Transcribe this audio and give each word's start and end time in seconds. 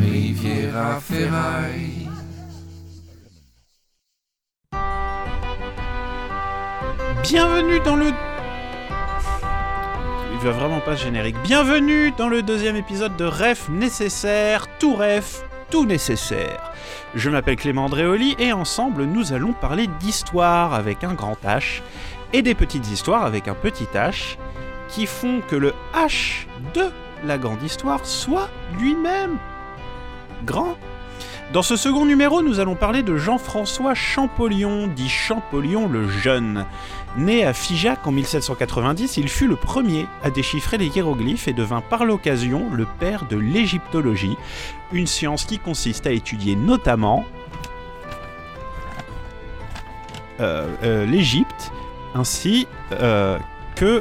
Riviera 0.00 1.00
Ferraille. 1.00 2.08
Bienvenue 7.22 7.80
dans 7.80 7.96
le. 7.96 8.06
Il 10.32 10.38
va 10.38 10.50
vraiment 10.50 10.80
pas 10.80 10.96
générique. 10.96 11.36
Bienvenue 11.42 12.12
dans 12.12 12.28
le 12.28 12.42
deuxième 12.42 12.76
épisode 12.76 13.16
de 13.16 13.24
Ref 13.24 13.68
nécessaire, 13.68 14.66
tout 14.78 14.94
ref, 14.94 15.42
tout 15.70 15.86
nécessaire. 15.86 16.72
Je 17.14 17.30
m'appelle 17.30 17.56
Clément 17.56 17.86
Andréoli 17.86 18.34
et 18.38 18.52
ensemble 18.52 19.04
nous 19.04 19.32
allons 19.32 19.52
parler 19.52 19.86
d'histoire 20.00 20.74
avec 20.74 21.04
un 21.04 21.14
grand 21.14 21.38
H 21.44 21.80
et 22.32 22.42
des 22.42 22.54
petites 22.54 22.90
histoires 22.90 23.24
avec 23.24 23.48
un 23.48 23.54
petit 23.54 23.88
H 23.94 24.36
qui 24.88 25.06
font 25.06 25.40
que 25.48 25.56
le 25.56 25.72
H 25.94 26.46
de 26.74 26.90
la 27.24 27.38
grande 27.38 27.62
histoire 27.62 28.04
soit 28.04 28.50
lui-même 28.78 29.38
grand. 30.44 30.76
Dans 31.52 31.62
ce 31.62 31.76
second 31.76 32.04
numéro, 32.04 32.42
nous 32.42 32.58
allons 32.58 32.74
parler 32.74 33.02
de 33.02 33.16
Jean-François 33.16 33.94
Champollion, 33.94 34.88
dit 34.88 35.08
Champollion 35.08 35.88
le 35.88 36.08
Jeune. 36.08 36.66
Né 37.16 37.44
à 37.44 37.52
Figeac 37.52 38.06
en 38.06 38.10
1790, 38.10 39.18
il 39.18 39.28
fut 39.28 39.46
le 39.46 39.54
premier 39.54 40.06
à 40.24 40.30
déchiffrer 40.30 40.78
les 40.78 40.88
hiéroglyphes 40.88 41.46
et 41.46 41.52
devint 41.52 41.80
par 41.80 42.04
l'occasion 42.04 42.70
le 42.72 42.86
père 42.98 43.26
de 43.28 43.36
l'égyptologie, 43.36 44.36
une 44.92 45.06
science 45.06 45.44
qui 45.44 45.58
consiste 45.58 46.06
à 46.06 46.10
étudier 46.10 46.56
notamment 46.56 47.24
euh, 50.40 50.66
euh, 50.82 51.06
l'Égypte 51.06 51.70
ainsi 52.16 52.66
euh, 52.92 53.38
que 53.76 54.00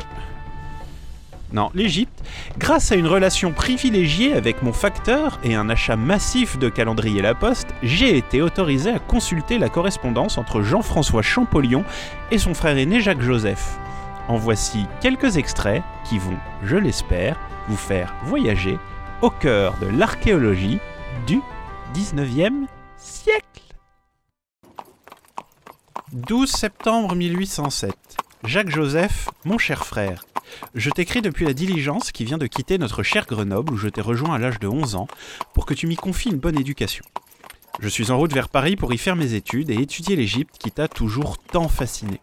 non, 1.54 1.70
l'Égypte, 1.76 2.24
grâce 2.58 2.92
à 2.92 2.96
une 2.96 3.06
relation 3.06 3.54
privilégiée 3.54 4.34
avec 4.34 4.64
mon 4.64 4.74
facteur 4.74 5.40
et 5.44 5.54
un 5.54 5.70
achat 5.70 5.96
massif 5.96 6.58
de 6.58 6.68
calendrier 6.68 7.22
La 7.22 7.36
Poste, 7.36 7.68
j'ai 7.84 8.18
été 8.18 8.42
autorisé 8.42 8.90
à 8.90 8.98
consulter 8.98 9.60
la 9.60 9.70
correspondance 9.70 10.40
entre 10.40 10.64
Jean-François 10.64 11.22
Champollion 11.22 11.86
et 12.32 12.40
son 12.40 12.56
frère 12.56 12.78
aîné 12.80 13.02
Jacques-Joseph. 13.02 13.78
En 14.28 14.38
voici 14.38 14.88
quelques 15.00 15.38
extraits 15.38 15.84
qui 16.10 16.18
vont, 16.18 16.38
je 16.64 16.76
l'espère, 16.76 17.38
vous 17.68 17.78
faire 17.78 18.16
voyager 18.24 18.80
au 19.22 19.30
cœur 19.30 19.76
de 19.80 19.88
l'archéologie 19.96 20.80
du 21.28 21.40
19e 21.94 22.66
siècle. 22.98 23.44
12 26.14 26.50
septembre 26.50 27.16
1807. 27.16 27.94
Jacques-Joseph, 28.44 29.30
mon 29.46 29.60
cher 29.60 29.86
frère, 29.86 30.26
je 30.76 30.90
t'écris 30.90 31.22
depuis 31.22 31.46
la 31.46 31.54
diligence 31.54 32.12
qui 32.12 32.26
vient 32.26 32.38
de 32.38 32.48
quitter 32.48 32.78
notre 32.78 33.04
cher 33.04 33.26
Grenoble 33.26 33.74
où 33.74 33.78
je 33.78 33.90
t'ai 33.90 34.02
rejoint 34.02 34.36
à 34.36 34.40
l'âge 34.40 34.60
de 34.60 34.68
11 34.68 34.96
ans 34.96 35.08
pour 35.54 35.66
que 35.66 35.74
tu 35.74 35.88
m'y 35.88 35.96
confies 35.96 36.30
une 36.30 36.38
bonne 36.38 36.60
éducation. 36.60 37.06
Je 37.80 37.90
suis 37.90 38.12
en 38.12 38.18
route 38.18 38.34
vers 38.34 38.50
Paris 38.50 38.76
pour 38.76 38.94
y 38.94 38.98
faire 38.98 39.16
mes 39.16 39.34
études 39.34 39.70
et 39.70 39.82
étudier 39.82 40.16
l'Égypte 40.16 40.58
qui 40.60 40.72
t'a 40.72 40.88
toujours 40.88 41.38
tant 41.38 41.68
fasciné. 41.68 42.22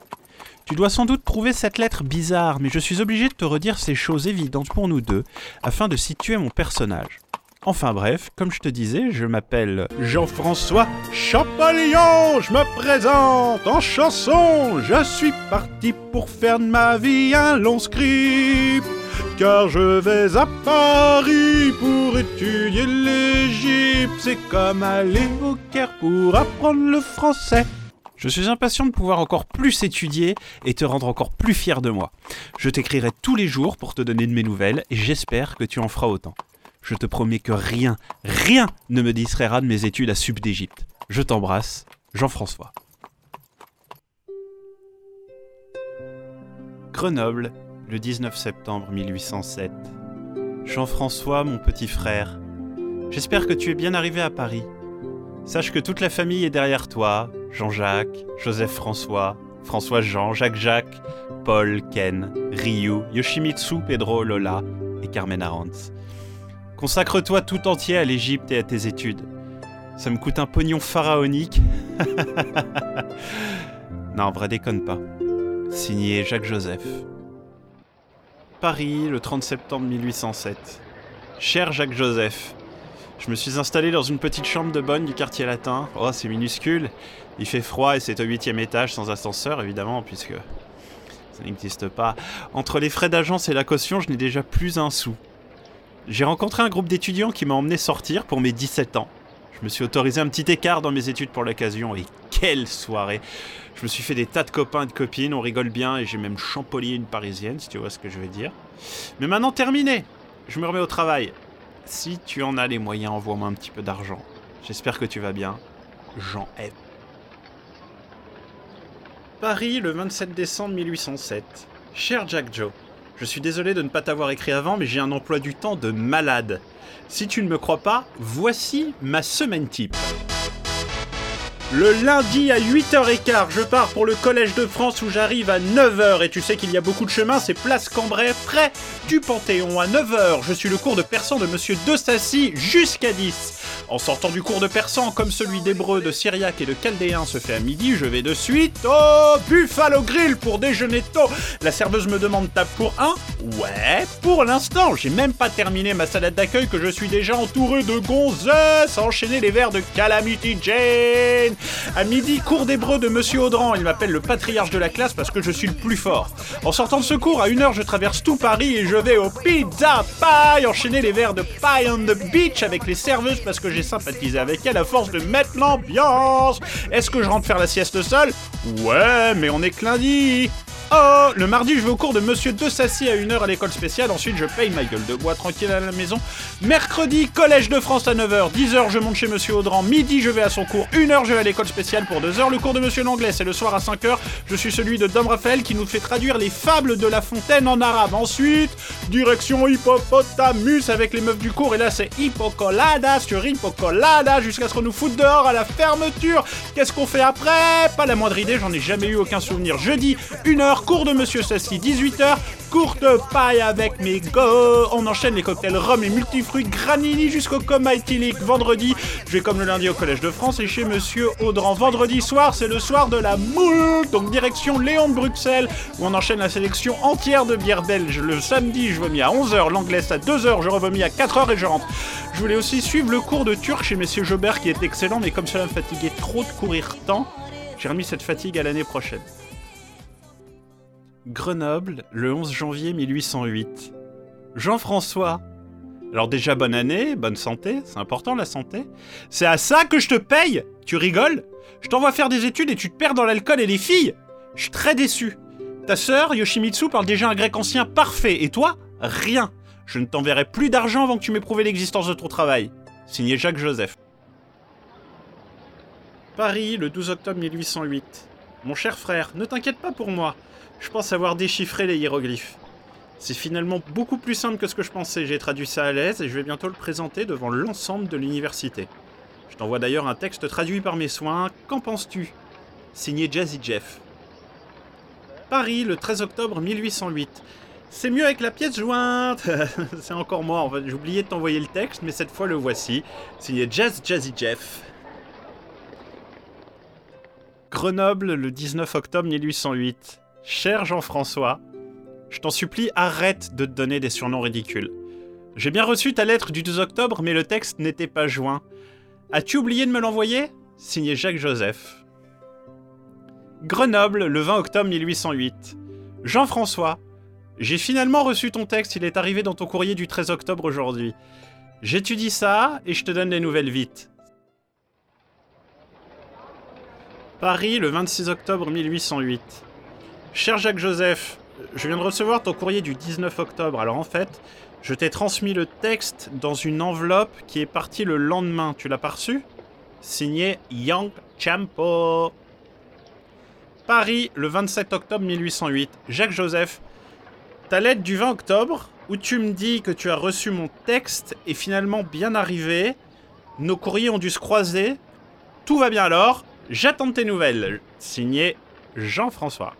Tu 0.64 0.76
dois 0.76 0.90
sans 0.90 1.04
doute 1.04 1.24
trouver 1.24 1.52
cette 1.52 1.78
lettre 1.78 2.04
bizarre, 2.04 2.60
mais 2.60 2.68
je 2.68 2.78
suis 2.78 3.00
obligé 3.00 3.28
de 3.28 3.34
te 3.34 3.44
redire 3.44 3.78
ces 3.78 3.96
choses 3.96 4.28
évidentes 4.28 4.68
pour 4.68 4.86
nous 4.86 5.00
deux 5.00 5.24
afin 5.62 5.88
de 5.88 5.96
situer 5.96 6.36
mon 6.36 6.50
personnage. 6.50 7.18
Enfin 7.66 7.92
bref, 7.92 8.30
comme 8.36 8.50
je 8.50 8.58
te 8.58 8.70
disais, 8.70 9.10
je 9.10 9.26
m'appelle 9.26 9.86
Jean-François 10.00 10.88
Champollion, 11.12 12.40
je 12.40 12.54
me 12.54 12.64
présente 12.74 13.66
en 13.66 13.80
chanson, 13.80 14.80
je 14.80 15.04
suis 15.04 15.34
parti 15.50 15.92
pour 16.10 16.30
faire 16.30 16.58
de 16.58 16.64
ma 16.64 16.96
vie 16.96 17.34
un 17.34 17.58
long 17.58 17.78
script, 17.78 18.86
car 19.36 19.68
je 19.68 19.98
vais 20.00 20.38
à 20.38 20.48
Paris 20.64 21.70
pour 21.78 22.18
étudier 22.18 22.86
l'Égypte, 22.86 24.14
c'est 24.20 24.38
comme 24.48 24.82
aller 24.82 25.28
au 25.44 25.58
Caire 25.70 25.92
pour 25.98 26.34
apprendre 26.34 26.80
le 26.80 27.02
français. 27.02 27.66
Je 28.16 28.30
suis 28.30 28.48
impatient 28.48 28.86
de 28.86 28.90
pouvoir 28.90 29.18
encore 29.18 29.44
plus 29.44 29.82
étudier 29.82 30.34
et 30.64 30.72
te 30.72 30.86
rendre 30.86 31.08
encore 31.08 31.30
plus 31.30 31.54
fier 31.54 31.82
de 31.82 31.90
moi. 31.90 32.10
Je 32.58 32.70
t'écrirai 32.70 33.10
tous 33.20 33.36
les 33.36 33.48
jours 33.48 33.76
pour 33.76 33.92
te 33.92 34.00
donner 34.00 34.26
de 34.26 34.32
mes 34.32 34.42
nouvelles 34.44 34.82
et 34.88 34.96
j'espère 34.96 35.56
que 35.56 35.64
tu 35.64 35.78
en 35.78 35.88
feras 35.88 36.06
autant. 36.06 36.34
Je 36.82 36.94
te 36.94 37.06
promets 37.06 37.38
que 37.38 37.52
rien, 37.52 37.96
rien 38.24 38.66
ne 38.88 39.02
me 39.02 39.12
distraira 39.12 39.60
de 39.60 39.66
mes 39.66 39.84
études 39.84 40.10
à 40.10 40.14
Sub 40.14 40.40
d'Égypte. 40.40 40.86
Je 41.08 41.22
t'embrasse, 41.22 41.86
Jean-François. 42.14 42.72
Grenoble, 46.92 47.52
le 47.88 47.98
19 47.98 48.36
septembre 48.36 48.90
1807. 48.90 49.70
Jean-François, 50.64 51.44
mon 51.44 51.58
petit 51.58 51.88
frère, 51.88 52.38
j'espère 53.10 53.46
que 53.46 53.52
tu 53.52 53.70
es 53.70 53.74
bien 53.74 53.94
arrivé 53.94 54.20
à 54.20 54.30
Paris. 54.30 54.62
Sache 55.44 55.72
que 55.72 55.78
toute 55.78 56.00
la 56.00 56.10
famille 56.10 56.44
est 56.44 56.50
derrière 56.50 56.88
toi, 56.88 57.30
Jean-Jacques, 57.50 58.24
Joseph-François, 58.38 59.36
François-Jean, 59.64 60.32
Jacques-Jacques, 60.32 61.00
Paul, 61.44 61.80
Ken, 61.90 62.32
Ryu, 62.52 63.00
Yoshimitsu, 63.12 63.80
Pedro, 63.86 64.22
Lola 64.22 64.62
et 65.02 65.08
Carmen 65.08 65.42
Arantz. 65.42 65.92
Consacre-toi 66.80 67.42
tout 67.42 67.68
entier 67.68 67.98
à 67.98 68.04
l'Égypte 68.04 68.50
et 68.50 68.56
à 68.56 68.62
tes 68.62 68.86
études. 68.86 69.20
Ça 69.98 70.08
me 70.08 70.16
coûte 70.16 70.38
un 70.38 70.46
pognon 70.46 70.80
pharaonique. 70.80 71.60
non, 74.16 74.30
vrai, 74.30 74.48
déconne 74.48 74.86
pas. 74.86 74.96
Signé 75.70 76.24
Jacques 76.24 76.46
Joseph. 76.46 76.82
Paris, 78.62 79.10
le 79.10 79.20
30 79.20 79.42
septembre 79.42 79.86
1807. 79.88 80.80
Cher 81.38 81.70
Jacques 81.70 81.92
Joseph, 81.92 82.54
je 83.18 83.28
me 83.28 83.34
suis 83.34 83.58
installé 83.58 83.90
dans 83.90 84.02
une 84.02 84.18
petite 84.18 84.46
chambre 84.46 84.72
de 84.72 84.80
bonne 84.80 85.04
du 85.04 85.12
quartier 85.12 85.44
latin. 85.44 85.86
Oh, 85.96 86.08
c'est 86.12 86.28
minuscule. 86.28 86.88
Il 87.38 87.44
fait 87.44 87.60
froid 87.60 87.94
et 87.94 88.00
c'est 88.00 88.20
au 88.20 88.24
huitième 88.24 88.58
étage 88.58 88.94
sans 88.94 89.10
ascenseur, 89.10 89.60
évidemment, 89.60 90.00
puisque 90.00 90.32
ça 91.34 91.44
n'existe 91.44 91.88
pas. 91.88 92.16
Entre 92.54 92.80
les 92.80 92.88
frais 92.88 93.10
d'agence 93.10 93.50
et 93.50 93.52
la 93.52 93.64
caution, 93.64 94.00
je 94.00 94.08
n'ai 94.08 94.16
déjà 94.16 94.42
plus 94.42 94.78
un 94.78 94.88
sou. 94.88 95.14
J'ai 96.10 96.24
rencontré 96.24 96.64
un 96.64 96.68
groupe 96.68 96.88
d'étudiants 96.88 97.30
qui 97.30 97.46
m'a 97.46 97.54
emmené 97.54 97.76
sortir 97.76 98.24
pour 98.24 98.40
mes 98.40 98.50
17 98.50 98.96
ans. 98.96 99.06
Je 99.52 99.60
me 99.62 99.68
suis 99.68 99.84
autorisé 99.84 100.20
un 100.20 100.26
petit 100.26 100.50
écart 100.50 100.82
dans 100.82 100.90
mes 100.90 101.08
études 101.08 101.30
pour 101.30 101.44
l'occasion 101.44 101.94
et 101.94 102.04
quelle 102.32 102.66
soirée 102.66 103.20
Je 103.76 103.84
me 103.84 103.86
suis 103.86 104.02
fait 104.02 104.16
des 104.16 104.26
tas 104.26 104.42
de 104.42 104.50
copains 104.50 104.82
et 104.82 104.86
de 104.86 104.92
copines, 104.92 105.32
on 105.32 105.40
rigole 105.40 105.70
bien 105.70 105.98
et 105.98 106.06
j'ai 106.06 106.18
même 106.18 106.36
champollié 106.36 106.96
une 106.96 107.04
parisienne 107.04 107.60
si 107.60 107.68
tu 107.68 107.78
vois 107.78 107.90
ce 107.90 108.00
que 108.00 108.08
je 108.08 108.18
veux 108.18 108.26
dire. 108.26 108.50
Mais 109.20 109.28
maintenant 109.28 109.52
terminé 109.52 110.04
Je 110.48 110.58
me 110.58 110.66
remets 110.66 110.80
au 110.80 110.86
travail. 110.86 111.32
Si 111.84 112.18
tu 112.26 112.42
en 112.42 112.58
as 112.58 112.66
les 112.66 112.80
moyens, 112.80 113.12
envoie-moi 113.12 113.46
un 113.46 113.54
petit 113.54 113.70
peu 113.70 113.82
d'argent. 113.82 114.20
J'espère 114.66 114.98
que 114.98 115.04
tu 115.04 115.20
vas 115.20 115.32
bien. 115.32 115.60
Jean 116.18 116.48
F. 116.58 116.72
Paris, 119.40 119.78
le 119.78 119.92
27 119.92 120.34
décembre 120.34 120.74
1807. 120.74 121.44
Cher 121.94 122.26
Jack 122.26 122.52
Joe, 122.52 122.72
je 123.20 123.26
suis 123.26 123.42
désolé 123.42 123.74
de 123.74 123.82
ne 123.82 123.88
pas 123.88 124.00
t'avoir 124.00 124.30
écrit 124.30 124.52
avant, 124.52 124.78
mais 124.78 124.86
j'ai 124.86 124.98
un 124.98 125.12
emploi 125.12 125.40
du 125.40 125.54
temps 125.54 125.76
de 125.76 125.90
malade. 125.90 126.58
Si 127.08 127.28
tu 127.28 127.42
ne 127.42 127.48
me 127.48 127.58
crois 127.58 127.78
pas, 127.78 128.06
voici 128.18 128.94
ma 129.02 129.22
semaine 129.22 129.68
type. 129.68 129.94
Le 131.72 131.92
lundi 132.02 132.50
à 132.50 132.58
8h15, 132.58 133.50
je 133.50 133.60
pars 133.60 133.88
pour 133.88 134.06
le 134.06 134.14
Collège 134.14 134.54
de 134.54 134.66
France 134.66 135.02
où 135.02 135.10
j'arrive 135.10 135.50
à 135.50 135.60
9h. 135.60 136.24
Et 136.24 136.30
tu 136.30 136.40
sais 136.40 136.56
qu'il 136.56 136.70
y 136.70 136.78
a 136.78 136.80
beaucoup 136.80 137.04
de 137.04 137.10
chemin, 137.10 137.38
c'est 137.38 137.54
place 137.54 137.90
Cambrai, 137.90 138.32
près 138.46 138.72
du 139.06 139.20
Panthéon. 139.20 139.78
À 139.78 139.86
9h, 139.86 140.42
je 140.42 140.52
suis 140.54 140.70
le 140.70 140.78
cours 140.78 140.96
de 140.96 141.02
persan 141.02 141.38
de 141.38 141.46
Monsieur 141.46 141.76
De 141.86 141.96
Sassy 141.96 142.52
jusqu'à 142.56 143.12
10. 143.12 143.59
En 143.90 143.98
sortant 143.98 144.28
du 144.28 144.40
cours 144.40 144.60
de 144.60 144.68
persan, 144.68 145.10
comme 145.10 145.32
celui 145.32 145.60
d'hébreu, 145.62 146.00
de 146.00 146.12
syriaque 146.12 146.60
et 146.60 146.66
de 146.66 146.76
chaldéen 146.80 147.24
se 147.24 147.38
fait 147.38 147.54
à 147.54 147.58
midi, 147.58 147.96
je 147.96 148.04
vais 148.04 148.22
de 148.22 148.34
suite 148.34 148.78
au 148.84 149.40
Buffalo 149.48 150.02
Grill 150.02 150.36
pour 150.36 150.60
déjeuner 150.60 151.02
tôt. 151.12 151.28
La 151.60 151.72
serveuse 151.72 152.06
me 152.06 152.20
demande 152.20 152.54
tape 152.54 152.68
pour 152.76 152.94
un? 153.00 153.14
Ouais, 153.58 154.06
pour 154.22 154.44
l'instant, 154.44 154.94
j'ai 154.94 155.10
même 155.10 155.32
pas 155.32 155.48
terminé 155.48 155.92
ma 155.92 156.06
salade 156.06 156.36
d'accueil 156.36 156.68
que 156.68 156.80
je 156.80 156.86
suis 156.86 157.08
déjà 157.08 157.34
entouré 157.34 157.82
de 157.82 157.98
gonzesses. 157.98 158.96
Enchaîner 158.96 159.40
les 159.40 159.50
verres 159.50 159.72
de 159.72 159.82
Calamity 159.96 160.56
Jane. 160.62 161.56
À 161.96 162.04
midi, 162.04 162.38
cours 162.38 162.66
d'hébreu 162.66 163.00
de 163.00 163.08
Monsieur 163.08 163.40
Audran. 163.40 163.74
Il 163.74 163.82
m'appelle 163.82 164.12
le 164.12 164.20
patriarche 164.20 164.70
de 164.70 164.78
la 164.78 164.88
classe 164.88 165.14
parce 165.14 165.32
que 165.32 165.42
je 165.42 165.50
suis 165.50 165.66
le 165.66 165.74
plus 165.74 165.96
fort. 165.96 166.30
En 166.64 166.70
sortant 166.70 167.00
de 167.00 167.04
ce 167.04 167.14
cours, 167.14 167.42
à 167.42 167.48
une 167.48 167.60
heure, 167.60 167.72
je 167.72 167.82
traverse 167.82 168.22
tout 168.22 168.36
Paris 168.36 168.76
et 168.76 168.86
je 168.86 168.96
vais 168.96 169.16
au 169.16 169.30
Pizza 169.30 170.04
Pie 170.20 170.64
enchaîner 170.64 171.02
les 171.02 171.10
verres 171.10 171.34
de 171.34 171.42
Pie 171.42 171.88
on 171.88 171.98
the 171.98 172.16
Beach 172.30 172.62
avec 172.62 172.86
les 172.86 172.94
serveuses 172.94 173.40
parce 173.40 173.58
que 173.58 173.68
j'ai 173.68 173.79
sympathisé 173.82 174.38
avec 174.38 174.64
elles 174.66 174.76
à 174.76 174.84
force 174.84 175.10
de 175.10 175.20
mettre 175.20 175.56
l'ambiance. 175.56 176.60
Est-ce 176.90 177.10
que 177.10 177.22
je 177.22 177.28
rentre 177.28 177.46
faire 177.46 177.58
la 177.58 177.66
sieste 177.66 178.02
seul 178.02 178.32
Ouais, 178.82 179.34
mais 179.34 179.50
on 179.50 179.62
est 179.62 179.70
que 179.70 179.84
lundi. 179.84 180.50
Oh 180.92 181.28
Le 181.36 181.46
mardi, 181.46 181.76
je 181.76 181.82
vais 181.82 181.90
au 181.90 181.96
cours 181.96 182.12
de 182.12 182.18
Monsieur 182.18 182.52
De 182.52 182.68
Sassy 182.68 183.08
à 183.08 183.14
1h 183.14 183.40
à 183.40 183.46
l'école 183.46 183.70
spéciale. 183.70 184.10
Ensuite, 184.10 184.36
je 184.36 184.44
paye 184.44 184.70
ma 184.70 184.82
gueule 184.82 185.04
de 185.06 185.14
bois 185.14 185.36
tranquille 185.36 185.70
à 185.70 185.78
la 185.78 185.92
maison. 185.92 186.18
Mercredi, 186.62 187.28
Collège 187.28 187.68
de 187.68 187.78
France 187.78 188.08
à 188.08 188.14
9h. 188.14 188.50
10h, 188.50 188.90
je 188.90 188.98
monte 188.98 189.14
chez 189.14 189.28
Monsieur 189.28 189.54
Audran. 189.54 189.84
Midi, 189.84 190.20
je 190.20 190.30
vais 190.30 190.42
à 190.42 190.48
son 190.50 190.64
cours. 190.64 190.88
1h, 190.92 191.26
je 191.26 191.32
vais 191.32 191.38
à 191.38 191.42
l'école 191.44 191.68
spéciale 191.68 192.06
pour 192.06 192.20
2h. 192.20 192.50
Le 192.50 192.58
cours 192.58 192.74
de 192.74 192.80
Monsieur 192.80 193.04
Langlais, 193.04 193.30
c'est 193.30 193.44
le 193.44 193.52
soir 193.52 193.72
à 193.72 193.78
5h. 193.78 194.18
Je 194.48 194.56
suis 194.56 194.72
celui 194.72 194.98
de 194.98 195.06
Dom 195.06 195.28
Raphaël 195.28 195.62
qui 195.62 195.76
nous 195.76 195.86
fait 195.86 196.00
traduire 196.00 196.38
les 196.38 196.50
fables 196.50 196.96
de 196.96 197.06
La 197.06 197.22
Fontaine 197.22 197.68
en 197.68 197.80
arabe. 197.80 198.14
Ensuite, 198.14 198.70
direction 199.10 199.68
Hippopotamus 199.68 200.88
avec 200.88 201.12
les 201.14 201.20
meufs 201.20 201.38
du 201.38 201.52
cours. 201.52 201.72
Et 201.76 201.78
là, 201.78 201.92
c'est 201.92 202.10
Hippocolada 202.18 203.20
sur 203.20 203.46
Hippocolada 203.46 204.40
jusqu'à 204.40 204.66
ce 204.66 204.74
qu'on 204.74 204.82
nous 204.82 204.92
foute 204.92 205.14
dehors 205.14 205.46
à 205.46 205.52
la 205.52 205.64
fermeture. 205.64 206.44
Qu'est-ce 206.74 206.92
qu'on 206.92 207.06
fait 207.06 207.20
après? 207.20 207.90
Pas 207.96 208.06
la 208.06 208.16
moindre 208.16 208.38
idée, 208.38 208.58
j'en 208.58 208.72
ai 208.72 208.80
jamais 208.80 209.06
eu 209.06 209.14
aucun 209.14 209.38
souvenir. 209.38 209.78
Jeudi, 209.78 210.16
1h, 210.44 210.79
cours 210.80 211.04
de 211.04 211.12
Monsieur 211.12 211.42
Sassy, 211.42 211.78
18h, 211.78 212.36
courte 212.70 213.04
paille 213.32 213.60
avec 213.60 214.00
mes 214.00 214.20
go. 214.20 214.86
On 214.92 215.06
enchaîne 215.06 215.34
les 215.34 215.42
cocktails 215.42 215.76
rhum 215.76 216.02
et 216.04 216.08
multifruits 216.08 216.64
granini 216.64 217.30
jusqu'au 217.30 217.60
coma 217.60 217.94
éthylique. 217.94 218.38
Vendredi, 218.40 218.94
je 219.26 219.32
vais 219.32 219.40
comme 219.40 219.58
le 219.58 219.64
lundi 219.64 219.88
au 219.88 219.94
Collège 219.94 220.20
de 220.20 220.30
France 220.30 220.60
et 220.60 220.66
chez 220.66 220.84
Monsieur 220.84 221.28
Audran. 221.40 221.74
Vendredi 221.74 222.20
soir, 222.20 222.54
c'est 222.54 222.68
le 222.68 222.78
soir 222.78 223.08
de 223.08 223.16
la 223.16 223.36
moule, 223.36 224.08
donc 224.10 224.30
direction 224.30 224.78
Léon 224.78 225.08
de 225.08 225.14
Bruxelles, 225.14 225.68
où 225.98 226.06
on 226.06 226.14
enchaîne 226.14 226.38
la 226.38 226.48
sélection 226.48 226.96
entière 227.02 227.46
de 227.46 227.56
bières 227.56 227.82
belges. 227.82 228.20
Le 228.20 228.40
samedi, 228.40 228.88
je 228.88 229.00
vomis 229.00 229.22
à 229.22 229.28
11h, 229.28 229.70
l'anglaise 229.70 230.10
à 230.12 230.18
2h, 230.18 230.62
je 230.62 230.68
revomis 230.68 231.02
à 231.02 231.08
4h 231.08 231.52
et 231.52 231.56
je 231.56 231.66
rentre. 231.66 231.86
Je 232.34 232.40
voulais 232.40 232.56
aussi 232.56 232.80
suivre 232.80 233.10
le 233.10 233.20
cours 233.20 233.44
de 233.44 233.54
turc 233.54 233.82
chez 233.82 233.96
Monsieur 233.96 234.24
Jobert 234.24 234.60
qui 234.60 234.70
est 234.70 234.82
excellent, 234.82 235.20
mais 235.20 235.30
comme 235.30 235.46
cela 235.46 235.64
me 235.64 235.70
fatiguait 235.70 236.12
trop 236.16 236.42
de 236.42 236.50
courir 236.58 236.96
tant, 237.06 237.26
j'ai 237.78 237.88
remis 237.88 238.04
cette 238.04 238.22
fatigue 238.22 238.58
à 238.58 238.62
l'année 238.62 238.84
prochaine. 238.84 239.20
Grenoble, 241.26 242.04
le 242.12 242.32
11 242.32 242.50
janvier 242.50 242.94
1808. 242.94 243.92
Jean-François. 244.56 245.40
Alors 246.12 246.28
déjà 246.28 246.54
bonne 246.54 246.74
année, 246.74 247.14
bonne 247.14 247.36
santé, 247.36 247.82
c'est 247.84 247.98
important 247.98 248.34
la 248.34 248.46
santé. 248.46 248.86
C'est 249.28 249.44
à 249.44 249.58
ça 249.58 249.84
que 249.84 249.98
je 249.98 250.08
te 250.08 250.14
paye 250.14 250.64
Tu 250.86 250.96
rigoles? 250.96 251.44
Je 251.82 251.88
t'envoie 251.88 252.12
faire 252.12 252.30
des 252.30 252.46
études 252.46 252.70
et 252.70 252.74
tu 252.74 252.90
te 252.90 252.96
perds 252.96 253.12
dans 253.12 253.24
l'alcool 253.24 253.60
et 253.60 253.66
les 253.66 253.76
filles 253.76 254.14
Je 254.54 254.62
suis 254.62 254.70
très 254.70 254.94
déçu. 254.94 255.36
Ta 255.86 255.94
sœur, 255.94 256.34
Yoshimitsu, 256.34 256.88
parle 256.88 257.04
déjà 257.04 257.28
un 257.28 257.34
grec 257.34 257.54
ancien 257.54 257.84
parfait, 257.84 258.42
et 258.42 258.48
toi? 258.48 258.78
Rien. 259.00 259.52
Je 259.84 259.98
ne 259.98 260.06
t'enverrai 260.06 260.46
plus 260.46 260.70
d'argent 260.70 261.04
avant 261.04 261.18
que 261.18 261.22
tu 261.22 261.32
m'aies 261.32 261.40
prouvé 261.40 261.64
l'existence 261.64 262.06
de 262.06 262.14
ton 262.14 262.28
travail. 262.28 262.70
Signé 263.06 263.36
Jacques 263.36 263.58
Joseph. 263.58 263.96
Paris, 266.36 266.78
le 266.78 266.88
12 266.88 267.10
octobre 267.10 267.40
1808. 267.40 268.28
Mon 268.64 268.74
cher 268.74 268.98
frère, 268.98 269.32
ne 269.34 269.44
t'inquiète 269.44 269.78
pas 269.78 269.92
pour 269.92 270.10
moi. 270.10 270.34
Je 270.80 270.88
pense 270.88 271.12
avoir 271.12 271.36
déchiffré 271.36 271.86
les 271.86 271.96
hiéroglyphes. 271.98 272.56
C'est 273.18 273.34
finalement 273.34 273.82
beaucoup 273.94 274.16
plus 274.16 274.34
simple 274.34 274.56
que 274.56 274.66
ce 274.66 274.74
que 274.74 274.82
je 274.82 274.90
pensais. 274.90 275.26
J'ai 275.26 275.38
traduit 275.38 275.66
ça 275.66 275.84
à 275.84 275.92
l'aise 275.92 276.22
et 276.22 276.28
je 276.28 276.34
vais 276.34 276.42
bientôt 276.42 276.68
le 276.68 276.72
présenter 276.72 277.26
devant 277.26 277.50
l'ensemble 277.50 278.08
de 278.08 278.16
l'université. 278.16 278.88
Je 279.50 279.56
t'envoie 279.56 279.78
d'ailleurs 279.78 280.08
un 280.08 280.14
texte 280.14 280.48
traduit 280.48 280.80
par 280.80 280.96
mes 280.96 281.08
soins. 281.08 281.50
Qu'en 281.68 281.80
penses-tu? 281.80 282.32
Signé 282.94 283.28
Jazzy 283.30 283.60
Jeff. 283.62 284.00
Paris, 285.50 285.84
le 285.84 285.96
13 285.96 286.22
octobre 286.22 286.62
1808. 286.62 287.42
C'est 287.90 288.08
mieux 288.08 288.24
avec 288.24 288.40
la 288.40 288.50
pièce 288.50 288.78
jointe 288.78 289.46
C'est 290.00 290.14
encore 290.14 290.42
moi, 290.42 290.60
en 290.60 290.70
fait. 290.70 290.86
J'ai 290.86 290.94
oublié 290.94 291.22
de 291.22 291.28
t'envoyer 291.28 291.60
le 291.60 291.66
texte, 291.66 292.00
mais 292.02 292.12
cette 292.12 292.30
fois 292.30 292.46
le 292.46 292.54
voici. 292.54 293.04
Signé 293.38 293.68
Jazz 293.70 294.00
Jazzy 294.02 294.32
Jeff. 294.34 294.82
Grenoble, 297.70 298.32
le 298.32 298.50
19 298.50 298.94
octobre 298.94 299.28
1808. 299.28 300.19
Cher 300.42 300.84
Jean-François, 300.86 301.60
je 302.30 302.38
t'en 302.40 302.50
supplie, 302.50 302.90
arrête 302.94 303.54
de 303.54 303.66
te 303.66 303.72
donner 303.72 304.00
des 304.00 304.10
surnoms 304.10 304.40
ridicules. 304.40 304.90
J'ai 305.56 305.70
bien 305.70 305.84
reçu 305.84 306.14
ta 306.14 306.24
lettre 306.24 306.52
du 306.52 306.62
12 306.62 306.78
octobre, 306.78 307.22
mais 307.22 307.34
le 307.34 307.44
texte 307.44 307.78
n'était 307.78 308.06
pas 308.06 308.26
joint. 308.26 308.62
As-tu 309.32 309.58
oublié 309.58 309.84
de 309.84 309.90
me 309.90 310.00
l'envoyer? 310.00 310.50
Signé 310.78 311.14
Jacques 311.14 311.36
Joseph. 311.36 312.04
Grenoble, 313.62 314.24
le 314.26 314.40
20 314.40 314.56
octobre 314.56 314.88
1808. 314.88 315.76
Jean-François, 316.24 316.98
j'ai 317.58 317.76
finalement 317.76 318.24
reçu 318.24 318.50
ton 318.50 318.64
texte, 318.64 318.96
il 318.96 319.04
est 319.04 319.18
arrivé 319.18 319.42
dans 319.42 319.54
ton 319.54 319.66
courrier 319.66 319.94
du 319.94 320.06
13 320.06 320.30
octobre 320.30 320.64
aujourd'hui. 320.64 321.12
J'étudie 321.82 322.30
ça 322.30 322.80
et 322.86 322.94
je 322.94 323.04
te 323.04 323.10
donne 323.10 323.30
des 323.30 323.40
nouvelles 323.40 323.70
vite. 323.70 324.10
Paris, 327.40 327.78
le 327.78 327.88
26 327.88 328.28
octobre 328.30 328.70
1808. 328.70 329.64
Cher 330.32 330.58
Jacques 330.58 330.78
Joseph, 330.78 331.38
je 331.74 331.88
viens 331.88 331.96
de 331.96 332.02
recevoir 332.02 332.40
ton 332.40 332.52
courrier 332.52 332.82
du 332.82 332.94
19 332.94 333.36
octobre. 333.40 333.80
Alors 333.80 333.96
en 333.96 334.04
fait, 334.04 334.40
je 334.80 334.94
t'ai 334.94 335.10
transmis 335.10 335.54
le 335.54 335.66
texte 335.66 336.30
dans 336.32 336.54
une 336.54 336.80
enveloppe 336.82 337.34
qui 337.48 337.60
est 337.60 337.66
partie 337.66 338.04
le 338.04 338.16
lendemain. 338.16 338.74
Tu 338.78 338.88
l'as 338.88 338.96
pas 338.96 339.08
reçu 339.08 339.42
Signé 340.00 340.60
Yang 340.70 341.10
Champo. 341.36 342.32
Paris, 343.88 344.30
le 344.36 344.46
27 344.46 344.92
octobre 344.92 345.24
1808. 345.24 345.90
Jacques 346.08 346.30
Joseph, 346.30 346.80
ta 347.68 347.80
lettre 347.80 348.02
du 348.02 348.16
20 348.16 348.30
octobre, 348.30 348.88
où 349.08 349.16
tu 349.16 349.40
me 349.40 349.50
dis 349.50 349.82
que 349.82 349.90
tu 349.90 350.10
as 350.10 350.16
reçu 350.16 350.52
mon 350.52 350.68
texte, 350.86 351.36
est 351.48 351.54
finalement 351.54 352.04
bien 352.04 352.36
arrivée. 352.36 352.94
Nos 353.58 353.76
courriers 353.76 354.10
ont 354.10 354.18
dû 354.18 354.30
se 354.30 354.38
croiser. 354.38 354.96
Tout 355.66 355.78
va 355.78 355.90
bien 355.90 356.04
alors. 356.04 356.44
J'attends 356.70 357.10
tes 357.10 357.24
nouvelles. 357.24 357.80
Signé 357.98 358.56
Jean-François. 358.94 359.74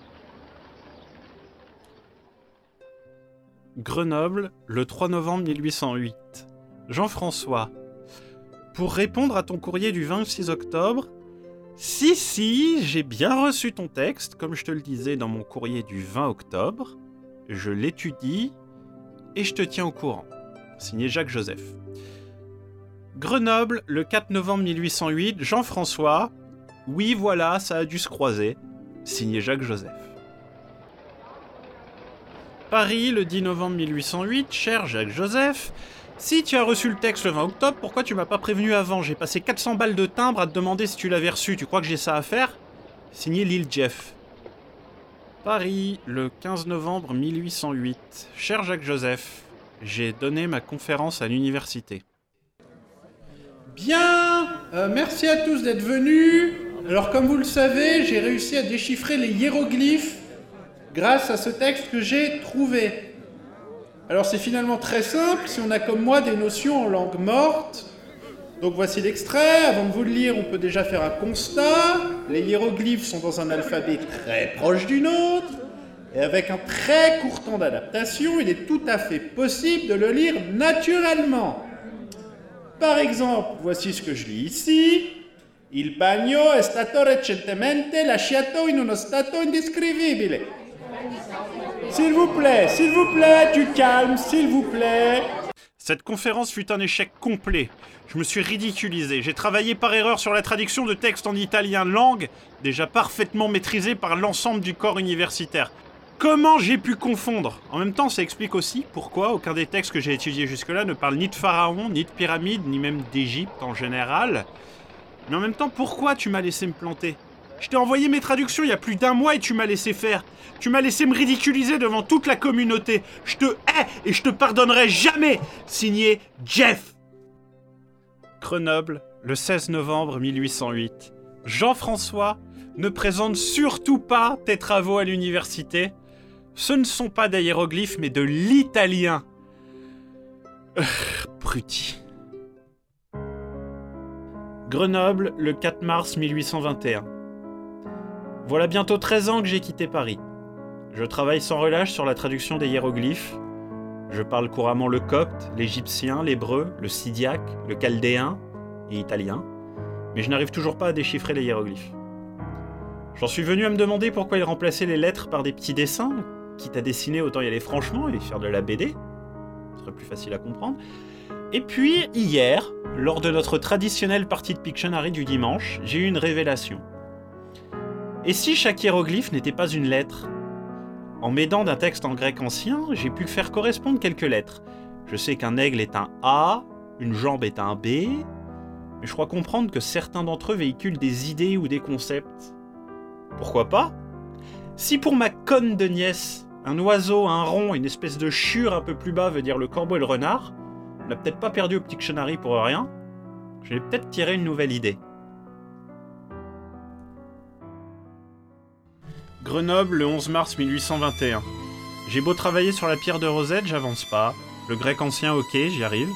Grenoble, 3.78 4.50
le 4.67 4.84
3 4.84 5.08
novembre 5.08 5.44
1808. 5.44 6.14
Jean-François. 6.88 7.70
Pour 8.75 8.93
répondre 8.93 9.37
à 9.37 9.44
ton 9.44 9.58
courrier 9.58 9.93
du 9.93 10.05
26 10.05 10.50
octobre, 10.50 11.08
si, 11.76 12.17
si, 12.17 12.82
j'ai 12.82 13.05
bien 13.05 13.43
reçu 13.43 13.72
ton 13.72 13.87
texte, 13.87 14.34
comme 14.34 14.55
je 14.55 14.64
te 14.64 14.72
le 14.72 14.81
disais 14.81 15.17
dans 15.17 15.28
mon 15.28 15.44
courrier 15.44 15.84
du 15.84 16.02
20 16.02 16.28
octobre. 16.28 16.99
Je 17.49 17.70
l'étudie 17.70 18.52
et 19.37 19.44
je 19.44 19.55
te 19.55 19.62
tiens 19.62 19.87
au 19.87 19.93
courant. 19.93 20.25
Signé 20.78 21.08
Jacques 21.08 21.28
Joseph. 21.28 21.62
Grenoble, 23.19 23.82
le 23.87 24.02
4 24.02 24.31
novembre 24.31 24.64
1808. 24.64 25.43
Jean-François. 25.43 26.32
Oui, 26.88 27.14
voilà, 27.14 27.61
ça 27.61 27.76
a 27.76 27.84
dû 27.84 27.99
se 27.99 28.08
croiser. 28.08 28.56
Signé 29.05 29.40
Jacques 29.40 29.62
Joseph. 29.62 30.00
Paris, 32.70 33.11
le 33.11 33.25
10 33.25 33.43
novembre 33.43 33.75
1808, 33.78 34.46
cher 34.52 34.87
Jacques 34.87 35.08
Joseph. 35.08 35.72
Si 36.19 36.44
tu 36.44 36.56
as 36.56 36.62
reçu 36.62 36.88
le 36.88 36.94
texte 36.94 37.25
le 37.25 37.32
20 37.32 37.43
octobre, 37.43 37.76
pourquoi 37.81 38.05
tu 38.05 38.14
m'as 38.14 38.26
pas 38.26 38.38
prévenu 38.38 38.75
avant? 38.75 39.02
J'ai 39.02 39.17
passé 39.17 39.40
400 39.40 39.75
balles 39.75 39.96
de 39.96 40.06
timbre 40.06 40.38
à 40.38 40.46
te 40.46 40.52
demander 40.52 40.87
si 40.87 40.96
tu 40.96 41.08
l'avais 41.08 41.31
reçu. 41.31 41.56
Tu 41.56 41.67
crois 41.67 41.81
que 41.81 41.88
j'ai 41.88 41.96
ça 41.96 42.14
à 42.14 42.22
faire? 42.22 42.56
Signé 43.11 43.44
Lille 43.44 43.67
Jeff. 43.69 44.14
Paris, 45.43 45.99
le 46.06 46.31
15 46.43 46.69
novembre 46.69 47.12
1808. 47.12 47.99
Cher 48.37 48.62
Jacques 48.62 48.84
Joseph, 48.84 49.43
j'ai 49.82 50.12
donné 50.12 50.46
ma 50.46 50.61
conférence 50.61 51.23
à 51.23 51.26
l'université. 51.26 52.05
Bien, 53.75 54.49
euh, 54.75 54.88
merci 54.94 55.26
à 55.26 55.38
tous 55.38 55.64
d'être 55.64 55.83
venus. 55.83 56.52
Alors 56.88 57.11
comme 57.11 57.26
vous 57.26 57.37
le 57.37 57.42
savez, 57.42 58.04
j'ai 58.04 58.21
réussi 58.21 58.56
à 58.56 58.62
déchiffrer 58.62 59.16
les 59.16 59.33
hiéroglyphes 59.33 60.19
grâce 60.94 61.30
à 61.30 61.37
ce 61.37 61.50
texte 61.50 61.90
que 61.90 62.00
j'ai 62.00 62.40
trouvé. 62.40 63.14
Alors 64.09 64.26
c'est 64.26 64.38
finalement 64.38 64.76
très 64.76 65.02
simple 65.02 65.42
si 65.47 65.61
on 65.61 65.70
a 65.70 65.78
comme 65.78 66.02
moi 66.02 66.20
des 66.20 66.37
notions 66.37 66.87
en 66.87 66.88
langue 66.88 67.18
morte. 67.18 67.87
Donc 68.61 68.75
voici 68.75 69.00
l'extrait. 69.00 69.64
Avant 69.66 69.87
de 69.87 69.92
vous 69.92 70.02
le 70.02 70.11
lire, 70.11 70.37
on 70.37 70.44
peut 70.44 70.59
déjà 70.59 70.85
faire 70.85 71.02
un 71.02 71.11
constat. 71.11 71.97
Les 72.28 72.42
hiéroglyphes 72.42 73.06
sont 73.06 73.20
dans 73.20 73.40
un 73.40 73.50
alphabet 73.50 73.99
très 73.99 74.52
proche 74.56 74.87
du 74.87 75.00
nôtre. 75.00 75.52
Et 76.14 76.20
avec 76.20 76.50
un 76.50 76.59
très 76.59 77.20
court 77.20 77.40
temps 77.40 77.56
d'adaptation, 77.56 78.40
il 78.40 78.49
est 78.49 78.66
tout 78.66 78.82
à 78.88 78.99
fait 78.99 79.20
possible 79.20 79.87
de 79.87 79.94
le 79.94 80.11
lire 80.11 80.35
naturellement. 80.52 81.64
Par 82.80 82.99
exemple, 82.99 83.59
voici 83.62 83.92
ce 83.92 84.02
que 84.02 84.14
je 84.14 84.26
lis 84.26 84.42
ici. 84.47 85.11
Il 85.73 85.97
bagno 85.97 86.52
è 86.52 86.62
stato 86.62 87.04
recentemente 87.04 88.04
lasciato 88.04 88.66
in 88.66 88.80
uno 88.80 88.97
stato 88.97 89.40
indescrivibile. 89.40 90.60
S'il 91.90 92.12
vous 92.12 92.28
plaît, 92.28 92.69
s'il 92.69 92.92
vous 92.92 93.12
plaît, 93.14 93.52
du 93.52 93.66
calme, 93.73 94.16
s'il 94.16 94.49
vous 94.49 94.62
plaît. 94.62 95.23
Cette 95.78 96.02
conférence 96.02 96.52
fut 96.52 96.71
un 96.71 96.78
échec 96.78 97.11
complet. 97.21 97.69
Je 98.09 98.19
me 98.19 98.23
suis 98.23 98.42
ridiculisé. 98.42 99.23
J'ai 99.23 99.35
travaillé 99.35 99.75
par 99.75 99.95
erreur 99.95 100.19
sur 100.19 100.33
la 100.33 100.42
traduction 100.42 100.85
de 100.85 100.95
textes 100.95 101.26
en 101.26 101.35
italien, 101.35 101.85
langue 101.85 102.28
déjà 102.62 102.87
parfaitement 102.87 103.49
maîtrisée 103.49 103.95
par 103.95 104.16
l'ensemble 104.16 104.61
du 104.61 104.75
corps 104.75 104.99
universitaire. 104.99 105.73
Comment 106.19 106.59
j'ai 106.59 106.76
pu 106.76 106.97
confondre? 106.97 107.61
En 107.73 107.78
même 107.78 107.95
temps, 107.95 108.11
ça 108.11 108.23
explique 108.23 108.54
aussi 108.54 108.85
pourquoi 108.92 109.33
aucun 109.33 109.54
des 109.54 109.66
textes 109.66 109.92
que 109.92 110.00
j'ai 110.00 110.12
étudiés 110.12 110.47
jusque-là 110.47 110.85
ne 110.85 110.92
parle 110.92 111.16
ni 111.16 111.28
de 111.28 111.35
pharaon, 111.35 111.88
ni 111.88 112.04
de 112.04 112.11
pyramide, 112.11 112.66
ni 112.66 112.78
même 112.78 113.02
d'Égypte 113.11 113.62
en 113.62 113.75
général. 113.75 114.45
Mais 115.30 115.37
en 115.37 115.40
même 115.40 115.54
temps, 115.54 115.71
pourquoi 115.71 116.14
tu 116.14 116.28
m'as 116.28 116.42
laissé 116.42 116.66
me 116.66 116.73
planter? 116.73 117.16
Je 117.61 117.69
t'ai 117.69 117.76
envoyé 117.76 118.09
mes 118.09 118.21
traductions 118.21 118.64
il 118.64 118.71
y 118.71 118.73
a 118.73 118.79
plus 118.79 118.97
d'un 118.97 119.14
mois 119.14 119.35
et 119.35 119.38
tu 119.38 119.55
m'as 119.55 119.67
laissé 119.67 119.93
faire. 119.93 120.25
Tu 120.59 120.71
m'as 120.71 120.81
laissé 120.81 121.07
me 121.07 121.14
ridiculiser 121.14 121.79
devant 121.79 122.02
toute 122.02 122.26
la 122.26 122.37
communauté. 122.37 123.02
Je 123.25 123.37
te 123.37 123.45
hais 123.45 123.87
et 124.05 124.12
je 124.12 124.23
te 124.23 124.31
pardonnerai 124.31 124.88
jamais. 124.88 125.38
Signé 125.67 126.21
Jeff. 126.45 126.95
Grenoble, 128.40 129.02
le 129.23 129.35
16 129.35 129.69
novembre 129.69 130.19
1808. 130.19 131.12
Jean-François, 131.45 132.38
ne 132.76 132.88
présente 132.88 133.37
surtout 133.37 133.99
pas 133.99 134.38
tes 134.47 134.57
travaux 134.57 134.99
à 134.99 135.05
l'université. 135.05 135.93
Ce 136.55 136.73
ne 136.73 136.85
sont 136.85 137.11
pas 137.11 137.29
des 137.29 137.43
hiéroglyphes, 137.43 137.99
mais 137.99 138.11
de 138.11 138.23
l'italien. 138.23 139.25
Pruti. 141.40 142.00
Grenoble, 144.71 145.35
le 145.37 145.52
4 145.52 145.83
mars 145.83 146.17
1821. 146.17 147.19
Voilà 148.49 148.66
bientôt 148.66 148.99
13 148.99 149.28
ans 149.28 149.42
que 149.42 149.49
j'ai 149.49 149.61
quitté 149.61 149.87
Paris. 149.87 150.18
Je 150.92 151.04
travaille 151.04 151.40
sans 151.40 151.61
relâche 151.61 151.92
sur 151.92 152.04
la 152.04 152.14
traduction 152.14 152.59
des 152.59 152.66
hiéroglyphes. 152.66 153.37
Je 154.11 154.23
parle 154.23 154.50
couramment 154.50 154.88
le 154.88 154.99
copte, 154.99 155.52
l'égyptien, 155.56 156.25
l'hébreu, 156.25 156.73
le 156.80 156.88
sidiaque, 156.88 157.49
le 157.68 157.76
chaldéen 157.76 158.38
et 158.90 158.99
italien, 158.99 159.44
mais 160.14 160.23
je 160.23 160.30
n'arrive 160.30 160.50
toujours 160.50 160.76
pas 160.76 160.88
à 160.88 160.92
déchiffrer 160.92 161.32
les 161.32 161.44
hiéroglyphes. 161.44 161.92
J'en 163.14 163.28
suis 163.28 163.44
venu 163.44 163.64
à 163.64 163.70
me 163.70 163.76
demander 163.76 164.11
pourquoi 164.11 164.38
il 164.38 164.44
remplaçait 164.44 164.87
les 164.87 164.97
lettres 164.97 165.28
par 165.28 165.44
des 165.44 165.52
petits 165.52 165.75
dessins, 165.75 166.11
quitte 166.59 166.76
à 166.76 166.80
dessiner 166.80 167.20
autant 167.20 167.40
y 167.40 167.47
aller 167.47 167.61
franchement 167.61 168.09
et 168.09 168.18
faire 168.18 168.40
de 168.40 168.49
la 168.49 168.62
BD. 168.62 168.97
Ce 169.75 169.82
serait 169.82 169.92
plus 169.92 170.06
facile 170.06 170.35
à 170.35 170.38
comprendre. 170.38 170.76
Et 171.52 171.61
puis, 171.61 172.09
hier, 172.14 172.70
lors 172.97 173.20
de 173.20 173.30
notre 173.30 173.59
traditionnelle 173.59 174.26
partie 174.26 174.54
de 174.54 174.59
Pictionary 174.59 175.12
du 175.12 175.25
dimanche, 175.25 175.80
j'ai 175.85 176.00
eu 176.00 176.06
une 176.06 176.18
révélation. 176.18 176.80
Et 178.22 178.34
si 178.34 178.54
chaque 178.54 178.84
hiéroglyphe 178.84 179.32
n'était 179.32 179.50
pas 179.50 179.66
une 179.66 179.88
lettre? 179.88 180.28
En 181.22 181.30
m'aidant 181.30 181.64
d'un 181.64 181.76
texte 181.76 182.04
en 182.04 182.14
grec 182.14 182.42
ancien, 182.42 182.80
j'ai 182.92 183.08
pu 183.08 183.26
faire 183.26 183.50
correspondre 183.50 183.98
quelques 183.98 184.20
lettres. 184.20 184.62
Je 185.06 185.16
sais 185.16 185.36
qu'un 185.36 185.56
aigle 185.56 185.80
est 185.80 185.96
un 185.96 186.10
A, 186.22 186.62
une 186.98 187.14
jambe 187.14 187.44
est 187.44 187.58
un 187.58 187.74
B, 187.76 187.86
mais 189.00 189.06
je 189.06 189.12
crois 189.14 189.26
comprendre 189.26 189.70
que 189.70 189.80
certains 189.80 190.22
d'entre 190.22 190.52
eux 190.52 190.56
véhiculent 190.56 190.98
des 190.98 191.30
idées 191.30 191.56
ou 191.56 191.66
des 191.66 191.80
concepts. 191.80 192.54
Pourquoi 193.38 193.70
pas? 193.70 193.90
Si 194.76 194.98
pour 194.98 195.16
ma 195.16 195.30
conne 195.30 195.76
de 195.76 195.88
nièce, 195.88 196.46
un 196.66 196.78
oiseau, 196.78 197.26
un 197.26 197.44
rond, 197.44 197.74
une 197.74 197.86
espèce 197.86 198.18
de 198.18 198.28
chure 198.28 198.74
un 198.74 198.82
peu 198.82 198.94
plus 198.94 199.12
bas 199.12 199.30
veut 199.30 199.42
dire 199.42 199.56
le 199.56 199.66
corbeau 199.66 199.96
et 199.96 199.98
le 199.98 200.04
renard, 200.04 200.52
on 201.02 201.08
n'a 201.08 201.16
peut-être 201.16 201.40
pas 201.40 201.50
perdu 201.50 201.76
au 201.76 201.80
petit 201.80 201.96
pour 202.36 202.62
rien. 202.62 202.86
Je 203.62 203.74
vais 203.74 203.80
peut-être 203.80 204.10
tirer 204.10 204.34
une 204.34 204.44
nouvelle 204.44 204.72
idée. 204.72 204.98
Grenoble, 209.42 209.97
le 209.97 210.06
11 210.06 210.28
mars 210.28 210.59
1821. 210.59 211.42
J'ai 212.09 212.20
beau 212.20 212.35
travailler 212.35 212.73
sur 212.73 212.87
la 212.87 212.97
pierre 212.97 213.18
de 213.18 213.26
Rosette, 213.26 213.66
j'avance 213.66 214.04
pas. 214.04 214.35
Le 214.68 214.76
grec 214.76 215.00
ancien, 215.00 215.32
ok, 215.32 215.52
j'y 215.52 215.82
arrive. 215.82 216.11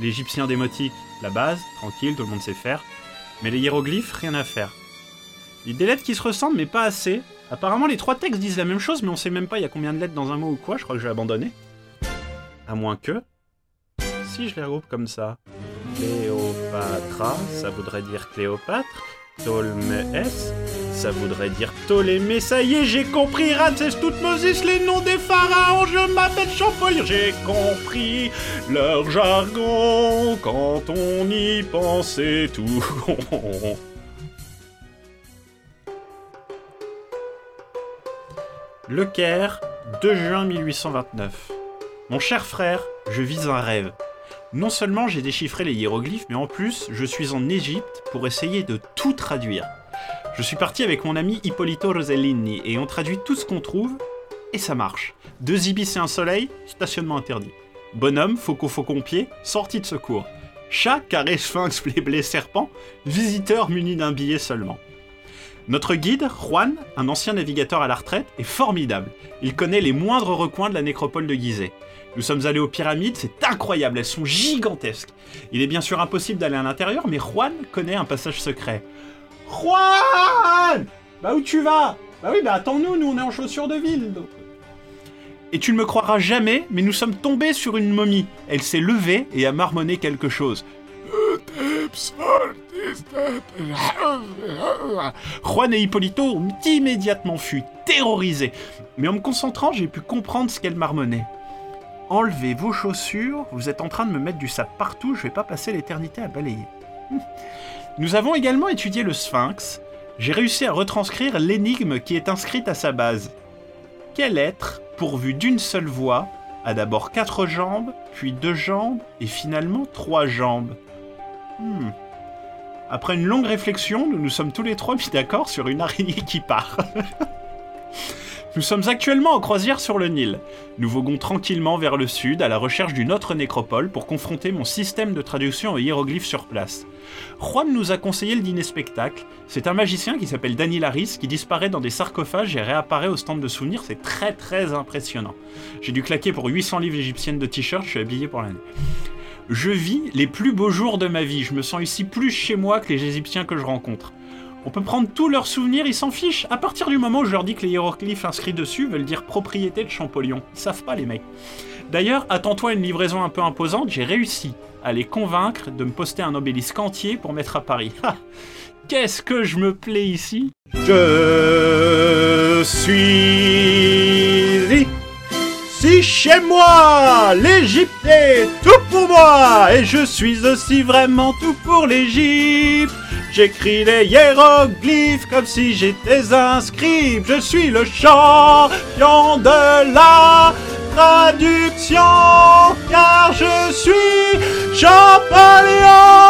L'égyptien 0.00 0.46
démotique, 0.46 0.92
la 1.20 1.30
base, 1.30 1.60
tranquille, 1.78 2.14
tout 2.14 2.22
le 2.22 2.30
monde 2.30 2.40
sait 2.40 2.54
faire. 2.54 2.82
Mais 3.42 3.50
les 3.50 3.58
hiéroglyphes, 3.58 4.12
rien 4.12 4.34
à 4.34 4.44
faire. 4.44 4.72
Il 5.66 5.72
y 5.72 5.74
a 5.74 5.78
des 5.78 5.86
lettres 5.86 6.04
qui 6.04 6.14
se 6.14 6.22
ressemblent, 6.22 6.56
mais 6.56 6.66
pas 6.66 6.84
assez. 6.84 7.22
Apparemment, 7.50 7.86
les 7.86 7.96
trois 7.96 8.14
textes 8.14 8.40
disent 8.40 8.56
la 8.56 8.64
même 8.64 8.78
chose, 8.78 9.02
mais 9.02 9.08
on 9.08 9.16
sait 9.16 9.30
même 9.30 9.48
pas 9.48 9.58
il 9.58 9.62
y 9.62 9.64
a 9.64 9.68
combien 9.68 9.92
de 9.92 9.98
lettres 9.98 10.14
dans 10.14 10.30
un 10.30 10.36
mot 10.36 10.50
ou 10.50 10.56
quoi, 10.56 10.76
je 10.76 10.84
crois 10.84 10.94
que 10.94 11.00
je 11.00 11.06
vais 11.06 11.10
abandonner. 11.10 11.50
À 12.68 12.76
moins 12.76 12.96
que. 12.96 13.20
Si 14.26 14.48
je 14.48 14.54
les 14.54 14.62
regroupe 14.62 14.86
comme 14.88 15.08
ça. 15.08 15.38
Cléopatra, 15.96 17.36
ça 17.52 17.70
voudrait 17.70 18.02
dire 18.02 18.30
Cléopâtre. 18.30 19.04
Ptolmès, 19.38 20.52
ça 21.00 21.10
voudrait 21.12 21.48
dire 21.48 21.72
Ptolémée. 21.72 22.40
Ça 22.40 22.60
y 22.60 22.74
est, 22.74 22.84
j'ai 22.84 23.04
compris. 23.04 23.54
Ramsès, 23.54 23.92
Toutmosis, 23.98 24.62
les 24.64 24.80
noms 24.80 25.00
des 25.00 25.16
pharaons. 25.16 25.86
Je 25.86 26.12
m'appelle 26.12 26.50
Champollion. 26.50 27.06
J'ai 27.06 27.32
compris 27.46 28.30
leur 28.68 29.10
jargon 29.10 30.36
quand 30.42 30.90
on 30.90 31.30
y 31.30 31.62
pensait 31.62 32.50
tout. 32.52 32.84
Le 38.86 39.06
Caire, 39.06 39.62
2 40.02 40.14
juin 40.14 40.44
1829. 40.44 41.50
Mon 42.10 42.18
cher 42.18 42.44
frère, 42.44 42.82
je 43.10 43.22
vis 43.22 43.48
un 43.48 43.60
rêve. 43.60 43.92
Non 44.52 44.68
seulement 44.68 45.08
j'ai 45.08 45.22
déchiffré 45.22 45.64
les 45.64 45.72
hiéroglyphes, 45.72 46.26
mais 46.28 46.34
en 46.34 46.46
plus, 46.46 46.88
je 46.90 47.04
suis 47.06 47.32
en 47.32 47.48
Égypte 47.48 48.02
pour 48.12 48.26
essayer 48.26 48.64
de 48.64 48.78
tout 48.96 49.14
traduire. 49.14 49.64
Je 50.36 50.42
suis 50.42 50.56
parti 50.56 50.84
avec 50.84 51.04
mon 51.04 51.16
ami 51.16 51.40
Ippolito 51.42 51.92
Rosellini 51.92 52.62
et 52.64 52.78
on 52.78 52.86
traduit 52.86 53.18
tout 53.24 53.34
ce 53.34 53.44
qu'on 53.44 53.60
trouve 53.60 53.98
et 54.52 54.58
ça 54.58 54.74
marche. 54.74 55.14
Deux 55.40 55.68
ibis 55.68 55.96
et 55.96 55.98
un 55.98 56.06
soleil, 56.06 56.48
stationnement 56.66 57.16
interdit. 57.16 57.50
Bonhomme, 57.94 58.36
faucon 58.36 58.68
faucon 58.68 59.00
pied, 59.00 59.28
sortie 59.42 59.80
de 59.80 59.86
secours. 59.86 60.26
Chat, 60.70 61.00
carré, 61.00 61.36
sphinx, 61.36 61.82
blé, 62.04 62.22
serpent, 62.22 62.70
visiteur 63.06 63.70
muni 63.70 63.96
d'un 63.96 64.12
billet 64.12 64.38
seulement. 64.38 64.78
Notre 65.68 65.94
guide, 65.94 66.28
Juan, 66.28 66.74
un 66.96 67.08
ancien 67.08 67.32
navigateur 67.32 67.82
à 67.82 67.88
la 67.88 67.96
retraite, 67.96 68.26
est 68.38 68.44
formidable. 68.44 69.10
Il 69.42 69.54
connaît 69.54 69.80
les 69.80 69.92
moindres 69.92 70.36
recoins 70.36 70.68
de 70.68 70.74
la 70.74 70.82
nécropole 70.82 71.26
de 71.26 71.34
Gizeh. 71.34 71.72
Nous 72.16 72.22
sommes 72.22 72.46
allés 72.46 72.58
aux 72.58 72.68
pyramides, 72.68 73.16
c'est 73.16 73.44
incroyable, 73.44 73.98
elles 73.98 74.04
sont 74.04 74.24
gigantesques. 74.24 75.10
Il 75.52 75.60
est 75.62 75.66
bien 75.66 75.80
sûr 75.80 76.00
impossible 76.00 76.38
d'aller 76.38 76.56
à 76.56 76.62
l'intérieur, 76.62 77.06
mais 77.06 77.18
Juan 77.18 77.52
connaît 77.72 77.94
un 77.94 78.04
passage 78.04 78.40
secret. 78.40 78.82
Juan 79.50 80.86
Bah 81.22 81.34
où 81.34 81.40
tu 81.40 81.62
vas? 81.62 81.96
Bah 82.22 82.30
oui, 82.32 82.38
bah 82.44 82.54
attends-nous, 82.54 82.96
nous 82.96 83.08
on 83.08 83.18
est 83.18 83.22
en 83.22 83.30
chaussures 83.30 83.68
de 83.68 83.76
ville. 83.76 84.12
Et 85.52 85.58
tu 85.58 85.72
ne 85.72 85.78
me 85.78 85.84
croiras 85.84 86.18
jamais, 86.18 86.66
mais 86.70 86.82
nous 86.82 86.92
sommes 86.92 87.14
tombés 87.14 87.52
sur 87.52 87.76
une 87.76 87.90
momie. 87.90 88.26
Elle 88.48 88.62
s'est 88.62 88.80
levée 88.80 89.26
et 89.32 89.46
a 89.46 89.52
marmonné 89.52 89.96
quelque 89.96 90.28
chose. 90.28 90.64
Juan 95.44 95.74
et 95.74 95.80
Hippolito 95.80 96.22
ont 96.22 96.48
immédiatement 96.64 97.36
fui, 97.36 97.64
terrorisés. 97.84 98.52
Mais 98.96 99.08
en 99.08 99.14
me 99.14 99.20
concentrant, 99.20 99.72
j'ai 99.72 99.88
pu 99.88 100.00
comprendre 100.00 100.50
ce 100.50 100.60
qu'elle 100.60 100.76
marmonnait. 100.76 101.24
Enlevez 102.10 102.54
vos 102.54 102.72
chaussures, 102.72 103.46
vous 103.52 103.68
êtes 103.68 103.80
en 103.80 103.88
train 103.88 104.06
de 104.06 104.12
me 104.12 104.18
mettre 104.18 104.38
du 104.38 104.48
sable 104.48 104.70
partout, 104.78 105.14
je 105.14 105.22
vais 105.22 105.30
pas 105.30 105.44
passer 105.44 105.72
l'éternité 105.72 106.20
à 106.20 106.28
balayer. 106.28 106.66
Nous 107.98 108.14
avons 108.14 108.34
également 108.34 108.68
étudié 108.68 109.02
le 109.02 109.12
sphinx. 109.12 109.80
J'ai 110.18 110.32
réussi 110.32 110.66
à 110.66 110.72
retranscrire 110.72 111.38
l'énigme 111.38 111.98
qui 111.98 112.16
est 112.16 112.28
inscrite 112.28 112.68
à 112.68 112.74
sa 112.74 112.92
base. 112.92 113.30
Quel 114.14 114.38
être, 114.38 114.80
pourvu 114.96 115.34
d'une 115.34 115.58
seule 115.58 115.86
voix, 115.86 116.28
a 116.64 116.74
d'abord 116.74 117.10
quatre 117.10 117.46
jambes, 117.46 117.92
puis 118.12 118.32
deux 118.32 118.54
jambes, 118.54 118.98
et 119.20 119.26
finalement 119.26 119.86
trois 119.86 120.26
jambes? 120.26 120.74
Hmm. 121.58 121.90
Après 122.90 123.14
une 123.14 123.24
longue 123.24 123.46
réflexion, 123.46 124.06
nous 124.10 124.18
nous 124.18 124.30
sommes 124.30 124.52
tous 124.52 124.62
les 124.62 124.76
trois 124.76 124.96
mis 124.96 125.08
d'accord 125.12 125.48
sur 125.48 125.68
une 125.68 125.80
araignée 125.80 126.12
qui 126.12 126.40
part. 126.40 126.76
Nous 128.56 128.62
sommes 128.62 128.88
actuellement 128.88 129.34
en 129.34 129.40
croisière 129.40 129.78
sur 129.78 129.96
le 129.96 130.08
Nil. 130.08 130.40
Nous 130.78 130.88
voguons 130.88 131.18
tranquillement 131.18 131.78
vers 131.78 131.96
le 131.96 132.08
sud 132.08 132.42
à 132.42 132.48
la 132.48 132.56
recherche 132.56 132.92
d'une 132.92 133.12
autre 133.12 133.36
nécropole 133.36 133.88
pour 133.90 134.06
confronter 134.06 134.50
mon 134.50 134.64
système 134.64 135.14
de 135.14 135.22
traduction 135.22 135.74
aux 135.74 135.78
hiéroglyphes 135.78 136.26
sur 136.26 136.46
place. 136.46 136.84
Juan 137.40 137.72
nous 137.72 137.92
a 137.92 137.96
conseillé 137.96 138.34
le 138.34 138.40
dîner 138.40 138.64
spectacle. 138.64 139.24
C'est 139.46 139.68
un 139.68 139.72
magicien 139.72 140.18
qui 140.18 140.26
s'appelle 140.26 140.56
Danny 140.56 140.80
Laris 140.80 141.16
qui 141.20 141.28
disparaît 141.28 141.70
dans 141.70 141.80
des 141.80 141.90
sarcophages 141.90 142.56
et 142.56 142.60
réapparaît 142.60 143.06
au 143.06 143.16
stand 143.16 143.38
de 143.38 143.46
souvenirs. 143.46 143.84
C'est 143.84 144.02
très 144.02 144.32
très 144.32 144.74
impressionnant. 144.74 145.36
J'ai 145.80 145.92
dû 145.92 146.02
claquer 146.02 146.32
pour 146.32 146.48
800 146.48 146.80
livres 146.80 146.98
égyptiennes 146.98 147.38
de 147.38 147.46
t-shirts, 147.46 147.84
je 147.84 147.90
suis 147.90 148.00
habillé 148.00 148.26
pour 148.26 148.42
l'année. 148.42 148.58
Je 149.48 149.70
vis 149.70 150.02
les 150.12 150.26
plus 150.26 150.52
beaux 150.52 150.70
jours 150.70 150.98
de 150.98 151.06
ma 151.06 151.22
vie. 151.22 151.44
Je 151.44 151.54
me 151.54 151.62
sens 151.62 151.82
ici 151.82 152.02
plus 152.02 152.30
chez 152.30 152.56
moi 152.56 152.80
que 152.80 152.92
les 152.92 153.04
Égyptiens 153.04 153.44
que 153.44 153.56
je 153.56 153.64
rencontre. 153.64 154.12
On 154.66 154.70
peut 154.70 154.82
prendre 154.82 155.08
tous 155.08 155.28
leurs 155.28 155.46
souvenirs, 155.46 155.86
ils 155.86 155.94
s'en 155.94 156.10
fichent. 156.10 156.46
À 156.50 156.56
partir 156.56 156.88
du 156.88 156.98
moment 156.98 157.20
où 157.20 157.24
je 157.24 157.32
leur 157.32 157.44
dis 157.44 157.54
que 157.54 157.62
les 157.62 157.68
hiéroglyphes 157.70 158.24
inscrits 158.24 158.52
dessus 158.52 158.86
veulent 158.86 159.04
dire 159.04 159.24
propriété 159.24 159.84
de 159.84 159.88
Champollion. 159.88 160.42
Ils 160.54 160.60
savent 160.60 160.82
pas, 160.82 160.94
les 160.94 161.06
mecs. 161.06 161.22
D'ailleurs, 161.90 162.26
attends-toi 162.28 162.74
une 162.74 162.82
livraison 162.82 163.22
un 163.22 163.30
peu 163.30 163.42
imposante, 163.42 163.90
j'ai 163.90 164.04
réussi 164.04 164.52
à 164.84 164.92
les 164.92 165.04
convaincre 165.04 165.70
de 165.70 165.84
me 165.84 165.90
poster 165.90 166.22
un 166.22 166.34
obélisque 166.34 166.78
entier 166.78 167.16
pour 167.16 167.32
mettre 167.32 167.56
à 167.56 167.62
Paris. 167.62 167.92
Qu'est-ce 168.88 169.22
que 169.22 169.44
je 169.44 169.58
me 169.58 169.74
plais 169.74 170.06
ici? 170.06 170.52
Je 170.74 172.62
suis 172.64 173.50
si 175.80 176.02
chez 176.02 176.40
moi, 176.40 177.34
l'Égypte 177.34 178.04
est 178.04 178.46
tout 178.62 178.80
pour 178.90 179.08
moi, 179.08 179.72
et 179.72 179.82
je 179.82 180.04
suis 180.04 180.44
aussi 180.44 180.82
vraiment 180.82 181.32
tout 181.40 181.54
pour 181.64 181.86
l'Égypte. 181.86 182.92
J'écris 183.32 183.84
les 183.84 184.06
hiéroglyphes 184.06 185.26
comme 185.26 185.46
si 185.46 185.74
j'étais 185.74 186.32
un 186.32 186.60
scribe. 186.60 187.24
Je 187.26 187.40
suis 187.40 187.68
le 187.68 187.84
champion 187.84 189.36
de 189.38 189.92
la 189.94 190.52
traduction, 190.94 191.96
car 192.90 193.32
je 193.32 193.72
suis 193.72 194.76
Champollion 194.76 196.20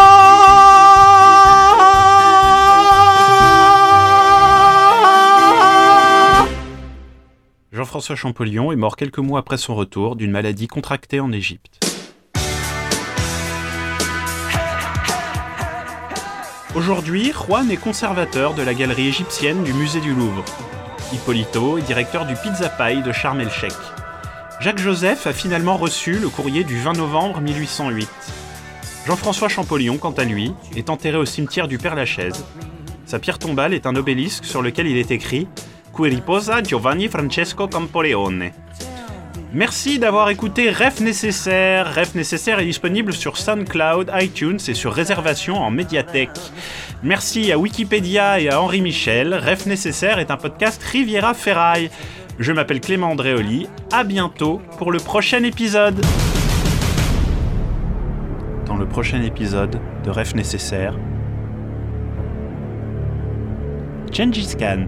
Jean-François 7.73 8.16
Champollion 8.16 8.73
est 8.73 8.76
mort 8.76 8.97
quelques 8.97 9.19
mois 9.19 9.40
après 9.40 9.57
son 9.57 9.75
retour 9.75 10.16
d'une 10.16 10.30
maladie 10.30 10.66
contractée 10.66 11.21
en 11.21 11.33
Égypte. 11.33 11.89
Aujourd'hui, 16.76 17.32
Juan 17.32 17.68
est 17.72 17.76
conservateur 17.76 18.54
de 18.54 18.62
la 18.62 18.74
galerie 18.74 19.08
égyptienne 19.08 19.64
du 19.64 19.72
musée 19.72 20.00
du 20.00 20.14
Louvre. 20.14 20.44
Hippolito 21.12 21.78
est 21.78 21.82
directeur 21.82 22.26
du 22.26 22.34
Pizza 22.36 22.68
Pie 22.68 23.02
de 23.02 23.10
el-Sheikh. 23.10 23.72
Jacques 24.60 24.78
Joseph 24.78 25.26
a 25.26 25.32
finalement 25.32 25.76
reçu 25.76 26.12
le 26.12 26.28
courrier 26.28 26.62
du 26.62 26.78
20 26.78 26.92
novembre 26.92 27.40
1808. 27.40 28.08
Jean-François 29.04 29.48
Champollion, 29.48 29.98
quant 29.98 30.12
à 30.12 30.22
lui, 30.22 30.52
est 30.76 30.90
enterré 30.90 31.16
au 31.16 31.24
cimetière 31.24 31.66
du 31.66 31.76
Père-Lachaise. 31.76 32.44
Sa 33.04 33.18
pierre 33.18 33.40
tombale 33.40 33.74
est 33.74 33.86
un 33.86 33.96
obélisque 33.96 34.44
sur 34.44 34.62
lequel 34.62 34.86
il 34.86 34.96
est 34.96 35.10
écrit 35.10 35.48
Qui 35.96 36.02
riposa 36.02 36.62
Giovanni 36.62 37.08
Francesco 37.08 37.66
Campoleone. 37.66 38.52
Merci 39.52 39.99
d'avoir 39.99 40.30
écouté 40.30 40.71
Ref 40.71 41.00
Nécessaire. 41.00 41.92
Ref 41.92 42.14
Nécessaire 42.14 42.61
est 42.61 42.64
disponible 42.64 43.12
sur 43.12 43.37
SoundCloud, 43.37 44.09
iTunes 44.14 44.61
et 44.69 44.75
sur 44.75 44.92
réservation 44.92 45.57
en 45.57 45.73
médiathèque. 45.73 46.38
Merci 47.02 47.50
à 47.50 47.59
Wikipédia 47.59 48.38
et 48.38 48.49
à 48.49 48.62
Henri 48.62 48.80
Michel. 48.80 49.35
Ref 49.35 49.66
Nécessaire 49.66 50.21
est 50.21 50.30
un 50.30 50.37
podcast 50.37 50.80
Riviera 50.80 51.35
Ferraille. 51.35 51.90
Je 52.38 52.52
m'appelle 52.52 52.80
Clément 52.80 53.11
Andréoli. 53.11 53.66
À 53.92 54.04
bientôt 54.04 54.62
pour 54.78 54.92
le 54.92 55.00
prochain 55.00 55.42
épisode. 55.42 56.00
Dans 58.66 58.76
le 58.76 58.87
prochain 58.87 59.21
épisode 59.23 59.80
de 60.04 60.11
Ref 60.11 60.37
Nécessaire, 60.37 60.97
Gengis 64.12 64.54
Khan. 64.57 64.87